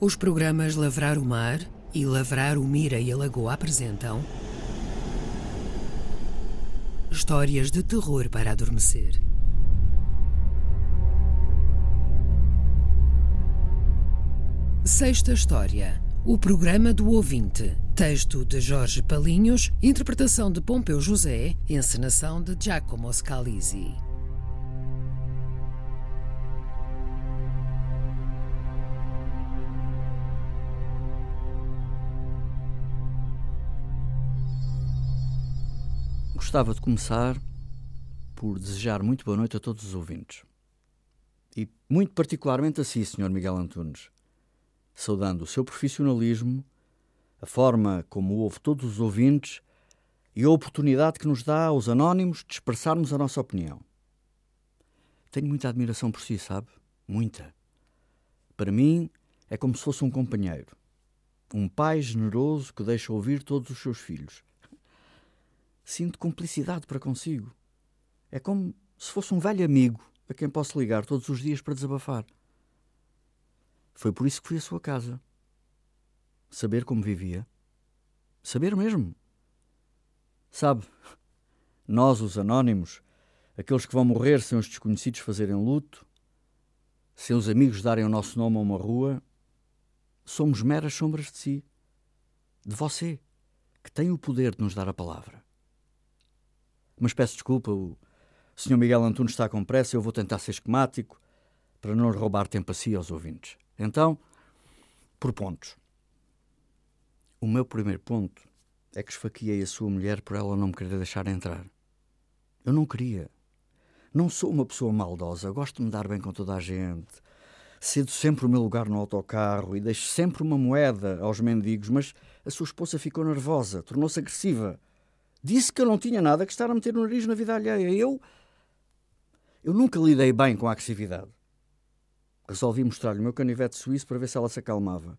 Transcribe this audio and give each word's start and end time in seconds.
Os 0.00 0.16
programas 0.16 0.74
Lavrar 0.74 1.18
o 1.18 1.24
Mar 1.24 1.60
e 1.94 2.04
Lavrar 2.04 2.58
o 2.58 2.64
Mira 2.64 2.98
e 2.98 3.12
a 3.12 3.16
Lagoa 3.16 3.54
apresentam 3.54 4.22
Histórias 7.10 7.70
de 7.70 7.82
terror 7.82 8.28
para 8.28 8.50
adormecer. 8.50 9.22
Sexta 14.84 15.32
História. 15.32 16.02
O 16.24 16.36
programa 16.36 16.92
do 16.92 17.08
ouvinte. 17.10 17.76
Texto 17.94 18.44
de 18.44 18.60
Jorge 18.60 19.00
Palinhos, 19.00 19.70
interpretação 19.80 20.50
de 20.50 20.60
Pompeu 20.60 21.00
José, 21.00 21.54
encenação 21.68 22.42
de 22.42 22.56
Giacomo 22.58 23.12
Scalisi. 23.12 23.94
Gostava 36.44 36.74
de 36.74 36.80
começar 36.80 37.40
por 38.36 38.58
desejar 38.58 39.02
muito 39.02 39.24
boa 39.24 39.36
noite 39.36 39.56
a 39.56 39.60
todos 39.60 39.82
os 39.82 39.94
ouvintes. 39.94 40.44
E 41.56 41.66
muito 41.88 42.12
particularmente 42.12 42.82
a 42.82 42.84
si, 42.84 43.02
Sr. 43.02 43.30
Miguel 43.30 43.56
Antunes, 43.56 44.10
saudando 44.94 45.42
o 45.42 45.46
seu 45.46 45.64
profissionalismo, 45.64 46.62
a 47.40 47.46
forma 47.46 48.04
como 48.10 48.34
ouve 48.34 48.60
todos 48.60 48.84
os 48.84 49.00
ouvintes 49.00 49.62
e 50.36 50.44
a 50.44 50.50
oportunidade 50.50 51.18
que 51.18 51.26
nos 51.26 51.42
dá 51.42 51.64
aos 51.64 51.88
anónimos 51.88 52.44
de 52.46 52.52
expressarmos 52.52 53.10
a 53.14 53.18
nossa 53.18 53.40
opinião. 53.40 53.80
Tenho 55.30 55.48
muita 55.48 55.70
admiração 55.70 56.12
por 56.12 56.20
si, 56.20 56.38
sabe? 56.38 56.68
Muita. 57.08 57.54
Para 58.54 58.70
mim, 58.70 59.10
é 59.48 59.56
como 59.56 59.74
se 59.74 59.82
fosse 59.82 60.04
um 60.04 60.10
companheiro. 60.10 60.76
Um 61.52 61.70
pai 61.70 62.02
generoso 62.02 62.72
que 62.74 62.84
deixa 62.84 63.14
ouvir 63.14 63.42
todos 63.42 63.70
os 63.70 63.78
seus 63.78 63.98
filhos. 63.98 64.44
Sinto 65.84 66.18
cumplicidade 66.18 66.86
para 66.86 66.98
consigo. 66.98 67.54
É 68.30 68.40
como 68.40 68.74
se 68.96 69.10
fosse 69.10 69.34
um 69.34 69.38
velho 69.38 69.64
amigo 69.64 70.00
a 70.28 70.34
quem 70.34 70.48
posso 70.48 70.78
ligar 70.80 71.04
todos 71.04 71.28
os 71.28 71.40
dias 71.40 71.60
para 71.60 71.74
desabafar. 71.74 72.24
Foi 73.94 74.12
por 74.12 74.26
isso 74.26 74.40
que 74.40 74.48
fui 74.48 74.56
à 74.56 74.60
sua 74.60 74.80
casa. 74.80 75.20
Saber 76.50 76.84
como 76.84 77.02
vivia. 77.02 77.46
Saber 78.42 78.74
mesmo. 78.74 79.14
Sabe, 80.50 80.86
nós, 81.86 82.20
os 82.20 82.38
anónimos, 82.38 83.02
aqueles 83.56 83.86
que 83.86 83.94
vão 83.94 84.04
morrer 84.04 84.40
sem 84.40 84.56
os 84.56 84.68
desconhecidos 84.68 85.20
fazerem 85.20 85.54
luto, 85.54 86.06
sem 87.14 87.36
os 87.36 87.48
amigos 87.48 87.82
darem 87.82 88.04
o 88.04 88.08
nosso 88.08 88.38
nome 88.38 88.56
a 88.56 88.60
uma 88.60 88.78
rua, 88.78 89.22
somos 90.24 90.62
meras 90.62 90.94
sombras 90.94 91.30
de 91.30 91.38
si, 91.38 91.64
de 92.64 92.74
você, 92.74 93.20
que 93.82 93.92
tem 93.92 94.10
o 94.10 94.18
poder 94.18 94.54
de 94.54 94.62
nos 94.62 94.74
dar 94.74 94.88
a 94.88 94.94
palavra. 94.94 95.43
Mas 96.98 97.12
peço 97.12 97.34
desculpa, 97.34 97.70
o 97.70 97.96
Sr. 98.56 98.76
Miguel 98.76 99.02
Antunes 99.04 99.32
está 99.32 99.48
com 99.48 99.64
pressa, 99.64 99.96
eu 99.96 100.02
vou 100.02 100.12
tentar 100.12 100.38
ser 100.38 100.52
esquemático 100.52 101.20
para 101.80 101.94
não 101.94 102.10
roubar 102.10 102.46
tempo 102.48 102.70
a 102.70 102.74
si 102.74 102.94
aos 102.94 103.10
ouvintes. 103.10 103.56
Então, 103.78 104.18
por 105.18 105.32
pontos. 105.32 105.76
O 107.40 107.46
meu 107.46 107.64
primeiro 107.64 108.00
ponto 108.00 108.42
é 108.94 109.02
que 109.02 109.12
esfaqueei 109.12 109.60
a 109.60 109.66
sua 109.66 109.90
mulher 109.90 110.22
por 110.22 110.36
ela 110.36 110.56
não 110.56 110.68
me 110.68 110.72
querer 110.72 110.96
deixar 110.96 111.26
entrar. 111.26 111.66
Eu 112.64 112.72
não 112.72 112.86
queria. 112.86 113.28
Não 114.12 114.30
sou 114.30 114.50
uma 114.50 114.64
pessoa 114.64 114.92
maldosa, 114.92 115.50
gosto 115.50 115.78
de 115.78 115.82
me 115.82 115.90
dar 115.90 116.06
bem 116.06 116.20
com 116.20 116.32
toda 116.32 116.54
a 116.54 116.60
gente. 116.60 117.12
Cedo 117.80 118.10
sempre 118.10 118.46
o 118.46 118.48
meu 118.48 118.62
lugar 118.62 118.88
no 118.88 118.96
autocarro 118.96 119.76
e 119.76 119.80
deixo 119.80 120.06
sempre 120.06 120.42
uma 120.42 120.56
moeda 120.56 121.18
aos 121.20 121.40
mendigos, 121.40 121.90
mas 121.90 122.14
a 122.46 122.50
sua 122.50 122.64
esposa 122.64 122.98
ficou 122.98 123.24
nervosa, 123.24 123.82
tornou-se 123.82 124.18
agressiva. 124.18 124.80
Disse 125.44 125.70
que 125.70 125.82
eu 125.82 125.86
não 125.86 125.98
tinha 125.98 126.22
nada 126.22 126.46
que 126.46 126.52
estar 126.52 126.70
a 126.70 126.74
meter 126.74 126.96
o 126.96 127.02
nariz 127.02 127.26
na 127.26 127.34
vida 127.34 127.54
alheia. 127.54 127.90
Eu. 127.90 128.18
Eu 129.62 129.74
nunca 129.74 130.00
lidei 130.00 130.32
bem 130.32 130.56
com 130.56 130.66
a 130.66 130.72
agressividade. 130.72 131.30
Resolvi 132.48 132.82
mostrar-lhe 132.82 133.20
o 133.20 133.22
meu 133.22 133.34
canivete 133.34 133.76
suíço 133.76 134.06
para 134.06 134.16
ver 134.16 134.26
se 134.26 134.38
ela 134.38 134.48
se 134.48 134.58
acalmava. 134.58 135.18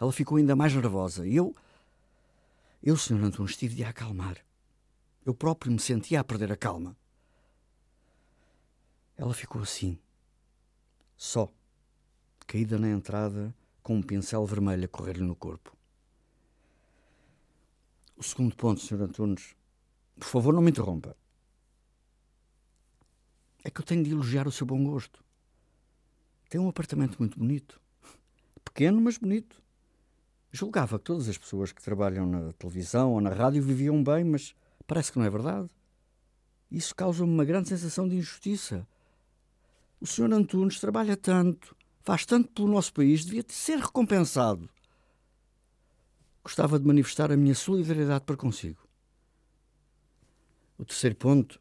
Ela 0.00 0.10
ficou 0.10 0.36
ainda 0.36 0.56
mais 0.56 0.74
nervosa 0.74 1.24
e 1.24 1.36
eu. 1.36 1.54
Eu, 2.82 2.96
Sr. 2.96 3.22
Antunes, 3.22 3.56
tive 3.56 3.76
de 3.76 3.84
a 3.84 3.90
acalmar. 3.90 4.36
Eu 5.24 5.32
próprio 5.32 5.70
me 5.70 5.78
sentia 5.78 6.18
a 6.18 6.24
perder 6.24 6.50
a 6.50 6.56
calma. 6.56 6.96
Ela 9.16 9.32
ficou 9.32 9.62
assim, 9.62 9.96
só, 11.16 11.48
caída 12.48 12.80
na 12.80 12.88
entrada, 12.88 13.54
com 13.80 13.94
um 13.94 14.02
pincel 14.02 14.44
vermelho 14.44 14.86
a 14.86 14.88
correr-lhe 14.88 15.22
no 15.22 15.36
corpo. 15.36 15.76
O 18.22 18.24
segundo 18.24 18.54
ponto, 18.54 18.80
Sr. 18.80 19.02
Antunes, 19.02 19.56
por 20.14 20.28
favor, 20.28 20.54
não 20.54 20.62
me 20.62 20.70
interrompa. 20.70 21.16
É 23.64 23.68
que 23.68 23.80
eu 23.80 23.84
tenho 23.84 24.04
de 24.04 24.12
elogiar 24.12 24.46
o 24.46 24.52
seu 24.52 24.64
bom 24.64 24.80
gosto. 24.84 25.24
Tem 26.48 26.60
um 26.60 26.68
apartamento 26.68 27.18
muito 27.18 27.36
bonito. 27.36 27.80
Pequeno, 28.64 29.00
mas 29.00 29.18
bonito. 29.18 29.60
Julgava 30.52 31.00
que 31.00 31.04
todas 31.06 31.28
as 31.28 31.36
pessoas 31.36 31.72
que 31.72 31.82
trabalham 31.82 32.24
na 32.24 32.52
televisão 32.52 33.12
ou 33.12 33.20
na 33.20 33.30
rádio 33.30 33.60
viviam 33.60 34.00
bem, 34.04 34.22
mas 34.22 34.54
parece 34.86 35.10
que 35.10 35.18
não 35.18 35.26
é 35.26 35.30
verdade. 35.30 35.68
Isso 36.70 36.94
causa-me 36.94 37.28
uma 37.28 37.44
grande 37.44 37.70
sensação 37.70 38.08
de 38.08 38.14
injustiça. 38.14 38.86
O 40.00 40.06
Sr. 40.06 40.32
Antunes 40.32 40.78
trabalha 40.78 41.16
tanto, 41.16 41.74
faz 42.04 42.24
tanto 42.24 42.52
pelo 42.52 42.68
nosso 42.68 42.92
país, 42.94 43.24
devia 43.24 43.44
ser 43.48 43.80
recompensado 43.80 44.70
gostava 46.42 46.78
de 46.78 46.86
manifestar 46.86 47.30
a 47.30 47.36
minha 47.36 47.54
solidariedade 47.54 48.24
para 48.24 48.36
consigo. 48.36 48.80
O 50.76 50.84
terceiro 50.84 51.16
ponto. 51.16 51.60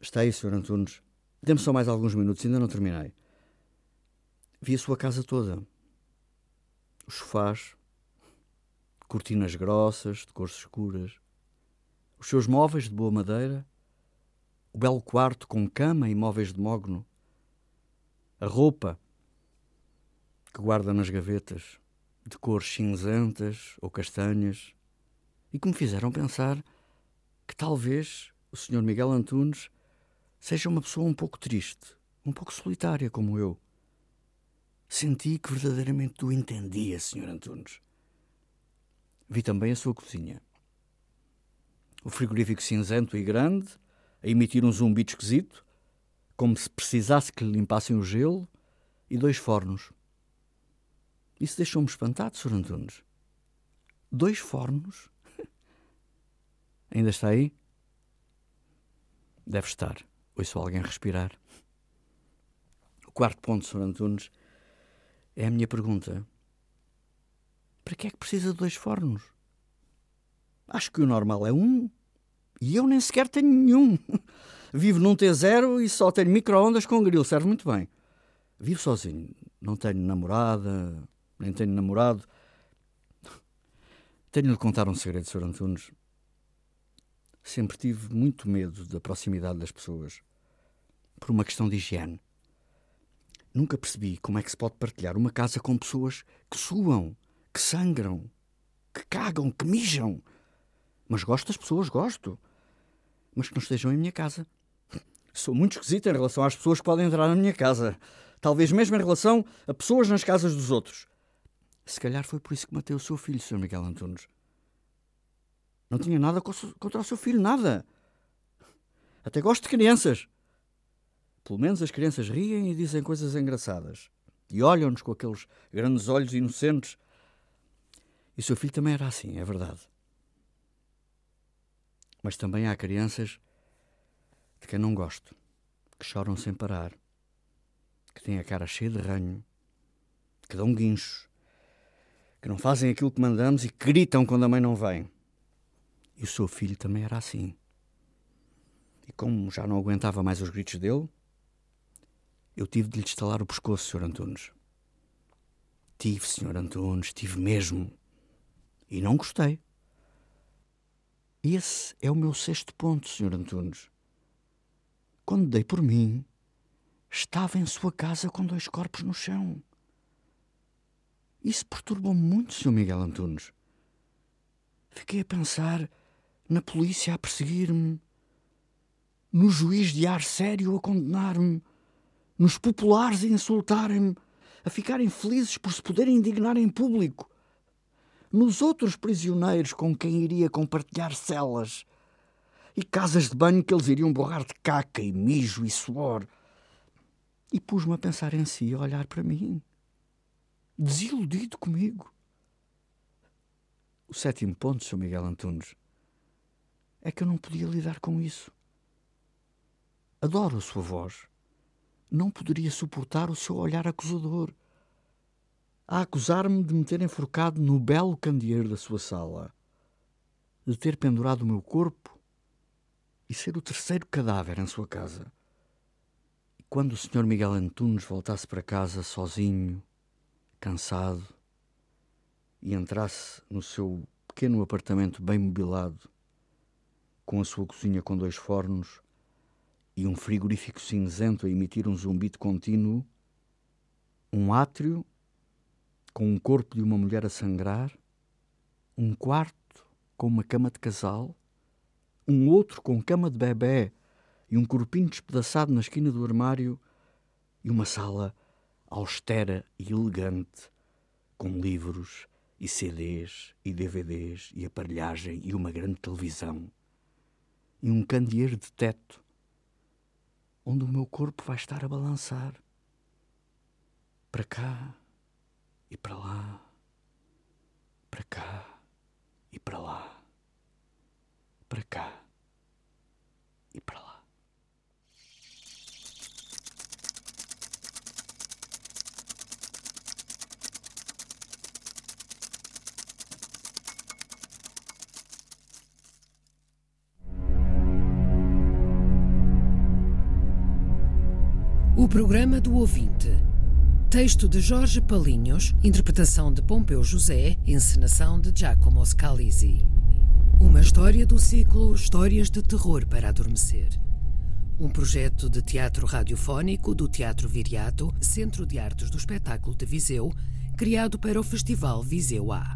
Está 0.00 0.20
aí, 0.20 0.32
Sr. 0.32 0.54
Antunes. 0.54 1.02
Dê-me 1.42 1.60
só 1.60 1.72
mais 1.72 1.88
alguns 1.88 2.14
minutos, 2.14 2.44
ainda 2.44 2.58
não 2.58 2.68
terminei. 2.68 3.12
Vi 4.60 4.74
a 4.74 4.78
sua 4.78 4.96
casa 4.96 5.22
toda. 5.22 5.62
Os 7.06 7.14
sofás, 7.16 7.76
cortinas 9.06 9.54
grossas, 9.54 10.18
de 10.18 10.32
cores 10.32 10.54
escuras, 10.54 11.20
os 12.18 12.28
seus 12.28 12.46
móveis 12.46 12.84
de 12.84 12.94
boa 12.94 13.10
madeira, 13.10 13.66
o 14.72 14.78
belo 14.78 15.00
quarto 15.00 15.46
com 15.46 15.68
cama 15.68 16.08
e 16.08 16.14
móveis 16.14 16.52
de 16.52 16.60
mogno, 16.60 17.06
a 18.40 18.46
roupa 18.46 18.98
que 20.52 20.60
guarda 20.60 20.92
nas 20.92 21.10
gavetas, 21.10 21.78
de 22.26 22.36
cores 22.38 22.66
cinzentas 22.66 23.76
ou 23.80 23.88
castanhas, 23.88 24.74
e 25.52 25.58
que 25.58 25.68
me 25.68 25.74
fizeram 25.74 26.10
pensar 26.10 26.62
que 27.46 27.54
talvez 27.54 28.32
o 28.50 28.56
Sr. 28.56 28.82
Miguel 28.82 29.12
Antunes 29.12 29.70
seja 30.40 30.68
uma 30.68 30.80
pessoa 30.80 31.06
um 31.06 31.14
pouco 31.14 31.38
triste, 31.38 31.94
um 32.24 32.32
pouco 32.32 32.52
solitária 32.52 33.08
como 33.08 33.38
eu. 33.38 33.56
Senti 34.88 35.38
que 35.38 35.52
verdadeiramente 35.52 36.24
o 36.24 36.32
entendia, 36.32 36.98
Sr. 36.98 37.28
Antunes. 37.28 37.80
Vi 39.28 39.42
também 39.42 39.72
a 39.72 39.76
sua 39.76 39.94
cozinha. 39.94 40.42
O 42.04 42.10
frigorífico 42.10 42.62
cinzento 42.62 43.16
e 43.16 43.22
grande, 43.22 43.68
a 44.22 44.28
emitir 44.28 44.64
um 44.64 44.72
zumbido 44.72 45.10
esquisito, 45.10 45.64
como 46.36 46.56
se 46.56 46.68
precisasse 46.68 47.32
que 47.32 47.44
lhe 47.44 47.52
limpassem 47.52 47.96
o 47.96 48.02
gelo, 48.02 48.48
e 49.08 49.16
dois 49.16 49.36
fornos. 49.36 49.92
Isso 51.40 51.56
deixou-me 51.56 51.88
espantado, 51.88 52.36
Sr. 52.36 52.54
Antunes. 52.54 53.02
Dois 54.10 54.38
fornos? 54.38 55.08
Ainda 56.90 57.10
está 57.10 57.28
aí? 57.28 57.52
Deve 59.46 59.66
estar. 59.66 59.98
Ouço 60.34 60.58
alguém 60.58 60.80
respirar. 60.80 61.32
O 63.06 63.12
quarto 63.12 63.40
ponto, 63.40 63.64
Sr. 63.64 63.82
Antunes, 63.82 64.30
é 65.34 65.46
a 65.46 65.50
minha 65.50 65.68
pergunta. 65.68 66.26
Para 67.84 67.94
que 67.94 68.06
é 68.06 68.10
que 68.10 68.16
precisa 68.16 68.52
de 68.52 68.58
dois 68.58 68.74
fornos? 68.74 69.22
Acho 70.66 70.90
que 70.90 71.00
o 71.00 71.06
normal 71.06 71.46
é 71.46 71.52
um. 71.52 71.88
E 72.60 72.74
eu 72.74 72.86
nem 72.86 73.00
sequer 73.00 73.28
tenho 73.28 73.48
nenhum. 73.48 73.98
Vivo 74.72 74.98
num 74.98 75.14
T0 75.14 75.82
e 75.82 75.88
só 75.88 76.10
tenho 76.10 76.30
micro-ondas 76.30 76.86
com 76.86 77.02
grill. 77.02 77.22
Serve 77.22 77.46
muito 77.46 77.70
bem. 77.70 77.88
Vivo 78.58 78.80
sozinho. 78.80 79.28
Não 79.60 79.76
tenho 79.76 79.98
namorada, 79.98 81.06
nem 81.38 81.52
tenho 81.52 81.72
namorado. 81.72 82.24
Tenho 84.30 84.50
de 84.50 84.58
contar 84.58 84.88
um 84.88 84.94
segredo, 84.94 85.28
Sr. 85.28 85.44
Antunes. 85.44 85.90
Sempre 87.42 87.78
tive 87.78 88.14
muito 88.14 88.48
medo 88.48 88.84
da 88.86 89.00
proximidade 89.00 89.58
das 89.58 89.70
pessoas, 89.70 90.20
por 91.18 91.30
uma 91.30 91.44
questão 91.44 91.68
de 91.68 91.76
higiene. 91.76 92.20
Nunca 93.54 93.78
percebi 93.78 94.18
como 94.18 94.38
é 94.38 94.42
que 94.42 94.50
se 94.50 94.56
pode 94.56 94.74
partilhar 94.74 95.16
uma 95.16 95.30
casa 95.30 95.60
com 95.60 95.78
pessoas 95.78 96.24
que 96.50 96.58
suam, 96.58 97.16
que 97.54 97.60
sangram, 97.60 98.30
que 98.92 99.04
cagam, 99.06 99.50
que 99.50 99.64
mijam. 99.64 100.22
Mas 101.08 101.24
gosto 101.24 101.46
das 101.46 101.56
pessoas, 101.56 101.88
gosto. 101.88 102.38
Mas 103.34 103.48
que 103.48 103.54
não 103.54 103.62
estejam 103.62 103.92
em 103.92 103.96
minha 103.96 104.12
casa. 104.12 104.46
Sou 105.32 105.54
muito 105.54 105.72
esquisito 105.74 106.08
em 106.08 106.12
relação 106.12 106.44
às 106.44 106.56
pessoas 106.56 106.80
que 106.80 106.84
podem 106.84 107.06
entrar 107.06 107.28
na 107.28 107.36
minha 107.36 107.54
casa. 107.54 107.98
talvez 108.40 108.70
mesmo 108.70 108.96
em 108.96 108.98
relação 108.98 109.44
a 109.66 109.72
pessoas 109.72 110.08
nas 110.08 110.22
casas 110.22 110.54
dos 110.54 110.70
outros. 110.70 111.06
Se 111.86 112.00
calhar 112.00 112.24
foi 112.24 112.40
por 112.40 112.52
isso 112.52 112.66
que 112.66 112.74
matei 112.74 112.94
o 112.96 112.98
seu 112.98 113.16
filho, 113.16 113.40
Sr. 113.40 113.58
Miguel 113.58 113.84
Antunes. 113.84 114.28
Não 115.88 115.98
tinha 115.98 116.18
nada 116.18 116.40
contra 116.40 117.00
o 117.00 117.04
seu 117.04 117.16
filho, 117.16 117.40
nada. 117.40 117.86
Até 119.24 119.40
gosto 119.40 119.62
de 119.62 119.68
crianças. 119.68 120.26
Pelo 121.44 121.60
menos 121.60 121.80
as 121.80 121.92
crianças 121.92 122.28
riem 122.28 122.72
e 122.72 122.74
dizem 122.74 123.04
coisas 123.04 123.36
engraçadas. 123.36 124.10
E 124.50 124.64
olham-nos 124.64 125.00
com 125.00 125.12
aqueles 125.12 125.46
grandes 125.72 126.08
olhos 126.08 126.34
inocentes. 126.34 126.98
E 128.36 128.42
seu 128.42 128.56
filho 128.56 128.72
também 128.72 128.94
era 128.94 129.06
assim, 129.06 129.38
é 129.38 129.44
verdade. 129.44 129.80
Mas 132.20 132.36
também 132.36 132.66
há 132.66 132.74
crianças 132.74 133.38
de 134.60 134.66
quem 134.66 134.78
não 134.78 134.92
gosto, 134.92 135.36
que 135.96 136.04
choram 136.04 136.36
sem 136.36 136.52
parar, 136.52 136.92
que 138.12 138.22
têm 138.22 138.40
a 138.40 138.44
cara 138.44 138.66
cheia 138.66 138.90
de 138.90 138.98
ranho, 138.98 139.44
que 140.48 140.56
dão 140.56 140.74
guinchos, 140.74 141.25
que 142.46 142.48
não 142.48 142.56
fazem 142.56 142.90
aquilo 142.90 143.10
que 143.10 143.20
mandamos 143.20 143.64
e 143.64 143.74
gritam 143.76 144.24
quando 144.24 144.44
a 144.44 144.48
mãe 144.48 144.60
não 144.60 144.76
vem. 144.76 145.10
E 146.16 146.22
o 146.22 146.28
seu 146.28 146.46
filho 146.46 146.76
também 146.76 147.02
era 147.02 147.18
assim. 147.18 147.56
E 149.04 149.10
como 149.10 149.50
já 149.50 149.66
não 149.66 149.76
aguentava 149.76 150.22
mais 150.22 150.40
os 150.40 150.48
gritos 150.48 150.78
dele, 150.78 151.08
eu 152.56 152.64
tive 152.64 152.88
de 152.88 153.00
lhe 153.00 153.04
estalar 153.04 153.42
o 153.42 153.46
pescoço, 153.46 153.90
Sr. 153.90 154.04
Antunes. 154.04 154.52
Tive, 155.98 156.24
Sr. 156.24 156.56
Antunes, 156.56 157.12
tive 157.12 157.36
mesmo. 157.40 157.90
E 158.88 159.00
não 159.00 159.16
gostei. 159.16 159.58
Esse 161.42 161.96
é 162.00 162.08
o 162.12 162.14
meu 162.14 162.32
sexto 162.32 162.72
ponto, 162.76 163.08
Sr. 163.08 163.34
Antunes. 163.34 163.90
Quando 165.24 165.50
dei 165.50 165.64
por 165.64 165.82
mim, 165.82 166.24
estava 167.10 167.58
em 167.58 167.66
sua 167.66 167.90
casa 167.90 168.30
com 168.30 168.46
dois 168.46 168.68
corpos 168.68 169.02
no 169.02 169.12
chão. 169.12 169.60
Isso 171.46 171.64
perturbou-me 171.64 172.20
muito, 172.20 172.52
Sr. 172.52 172.72
Miguel 172.72 173.00
Antunes. 173.00 173.52
Fiquei 174.90 175.20
a 175.20 175.24
pensar 175.24 175.88
na 176.48 176.60
polícia 176.60 177.14
a 177.14 177.18
perseguir-me, 177.18 178.00
no 179.32 179.48
juiz 179.48 179.92
de 179.92 180.08
ar 180.08 180.22
sério 180.22 180.74
a 180.74 180.80
condenar-me, 180.80 181.62
nos 182.36 182.58
populares 182.58 183.22
a 183.22 183.28
insultarem-me, 183.28 184.16
a 184.64 184.70
ficarem 184.70 185.08
felizes 185.08 185.56
por 185.56 185.72
se 185.72 185.80
poderem 185.80 186.16
indignar 186.16 186.56
em 186.56 186.68
público, 186.68 187.30
nos 188.32 188.60
outros 188.60 188.96
prisioneiros 188.96 189.72
com 189.72 189.94
quem 189.94 190.24
iria 190.24 190.50
compartilhar 190.50 191.14
celas 191.14 191.84
e 192.76 192.82
casas 192.82 193.30
de 193.30 193.36
banho 193.36 193.62
que 193.62 193.72
eles 193.72 193.86
iriam 193.86 194.12
borrar 194.12 194.44
de 194.44 194.54
caca 194.64 195.00
e 195.00 195.12
mijo 195.12 195.64
e 195.64 195.70
suor. 195.70 196.26
E 197.52 197.60
pus-me 197.60 197.94
a 197.94 197.98
pensar 197.98 198.34
em 198.34 198.44
si, 198.44 198.74
a 198.74 198.78
olhar 198.80 199.06
para 199.06 199.22
mim, 199.22 199.62
desiludido 200.78 201.56
comigo. 201.56 202.12
O 204.08 204.14
sétimo 204.14 204.54
ponto, 204.54 204.84
Sr. 204.84 204.96
Miguel 204.96 205.24
Antunes, 205.24 205.74
é 207.00 207.10
que 207.10 207.22
eu 207.22 207.26
não 207.26 207.38
podia 207.38 207.66
lidar 207.66 207.98
com 208.00 208.20
isso. 208.20 208.52
Adoro 210.20 210.58
a 210.58 210.60
sua 210.60 210.82
voz. 210.82 211.26
Não 212.10 212.30
poderia 212.30 212.70
suportar 212.70 213.30
o 213.30 213.36
seu 213.36 213.56
olhar 213.56 213.86
acusador. 213.88 214.52
A 215.88 216.02
acusar-me 216.02 216.62
de 216.62 216.74
me 216.74 216.84
ter 216.84 217.00
enforcado 217.00 217.60
no 217.60 217.78
belo 217.78 218.16
candeeiro 218.16 218.68
da 218.68 218.76
sua 218.76 218.98
sala, 218.98 219.54
de 220.66 220.76
ter 220.76 220.96
pendurado 220.96 221.42
o 221.42 221.46
meu 221.46 221.62
corpo 221.62 222.18
e 223.28 223.34
ser 223.34 223.56
o 223.56 223.62
terceiro 223.62 224.06
cadáver 224.06 224.58
em 224.58 224.66
sua 224.66 224.86
casa. 224.86 225.30
E 226.58 226.64
quando 226.68 226.92
o 226.92 226.96
Sr. 226.96 227.24
Miguel 227.24 227.52
Antunes 227.52 228.04
voltasse 228.04 228.46
para 228.46 228.62
casa 228.62 229.02
sozinho, 229.02 229.82
cansado, 230.66 231.24
e 232.60 232.74
entrasse 232.74 233.40
no 233.48 233.62
seu 233.62 234.02
pequeno 234.26 234.60
apartamento 234.60 235.22
bem 235.22 235.38
mobilado, 235.38 236.10
com 237.24 237.40
a 237.40 237.44
sua 237.44 237.64
cozinha 237.64 238.02
com 238.02 238.16
dois 238.16 238.34
fornos 238.34 239.00
e 239.96 240.08
um 240.08 240.16
frigorífico 240.16 240.80
cinzento 240.80 241.46
a 241.46 241.48
emitir 241.48 241.86
um 241.86 241.96
zumbido 241.96 242.36
contínuo, 242.36 243.06
um 244.32 244.52
átrio 244.52 245.06
com 246.12 246.28
um 246.28 246.36
corpo 246.36 246.76
de 246.76 246.82
uma 246.82 246.98
mulher 246.98 247.24
a 247.24 247.28
sangrar, 247.30 247.96
um 248.98 249.14
quarto 249.14 249.86
com 250.16 250.26
uma 250.26 250.42
cama 250.42 250.68
de 250.68 250.80
casal, 250.80 251.32
um 252.26 252.48
outro 252.48 252.82
com 252.82 253.00
cama 253.00 253.30
de 253.30 253.38
bebê 253.38 253.92
e 254.50 254.58
um 254.58 254.64
corpinho 254.64 255.08
despedaçado 255.08 255.72
na 255.72 255.78
esquina 255.78 256.10
do 256.10 256.24
armário 256.24 256.76
e 257.62 257.70
uma 257.70 257.84
sala 257.84 258.34
austera 258.88 259.64
e 259.78 259.92
elegante 259.92 260.70
com 261.36 261.60
livros 261.60 262.26
e 262.58 262.68
CDs 262.68 263.54
e 263.64 263.72
DVDs 263.72 264.50
e 264.54 264.64
aparelhagem 264.64 265.40
e 265.44 265.54
uma 265.54 265.70
grande 265.70 266.00
televisão 266.00 266.70
e 267.82 267.90
um 267.90 268.02
candeeiro 268.02 268.56
de 268.56 268.72
teto, 268.72 269.22
onde 270.64 270.84
o 270.84 270.88
meu 270.88 271.06
corpo 271.06 271.42
vai 271.44 271.56
estar 271.56 271.84
a 271.84 271.88
balançar 271.88 272.54
para 274.32 274.44
cá 274.44 274.94
e 275.90 275.96
para 275.96 276.16
lá, 276.16 276.60
para 278.10 278.24
cá 278.24 278.80
e 279.52 279.58
para 279.58 279.78
lá, 279.78 280.22
para 281.68 281.82
cá 281.84 282.22
e 283.74 283.80
para 283.80 284.00
lá. 284.00 284.05
O 302.06 302.08
programa 302.08 302.60
do 302.60 302.72
ouvinte. 302.76 303.36
Texto 304.08 304.48
de 304.48 304.60
Jorge 304.60 305.00
Palinhos, 305.00 305.74
interpretação 305.82 306.52
de 306.52 306.62
Pompeu 306.62 307.02
José, 307.02 307.58
encenação 307.66 308.40
de 308.40 308.52
Giacomo 308.56 309.04
Scalisi. 309.04 309.84
Uma 310.60 310.80
história 310.80 311.26
do 311.26 311.36
ciclo 311.36 311.92
Histórias 311.92 312.48
de 312.48 312.62
Terror 312.62 313.04
para 313.08 313.30
Adormecer. 313.30 313.88
Um 314.78 314.88
projeto 314.88 315.50
de 315.50 315.60
teatro 315.60 316.06
radiofónico 316.06 316.94
do 316.94 317.08
Teatro 317.08 317.48
Viriato, 317.48 318.14
Centro 318.20 318.64
de 318.64 318.78
Artes 318.78 319.10
do 319.10 319.18
Espetáculo 319.18 319.74
de 319.74 319.84
Viseu, 319.84 320.32
criado 320.76 321.18
para 321.18 321.40
o 321.40 321.42
Festival 321.42 322.04
Viseu 322.04 322.52
A. 322.52 322.75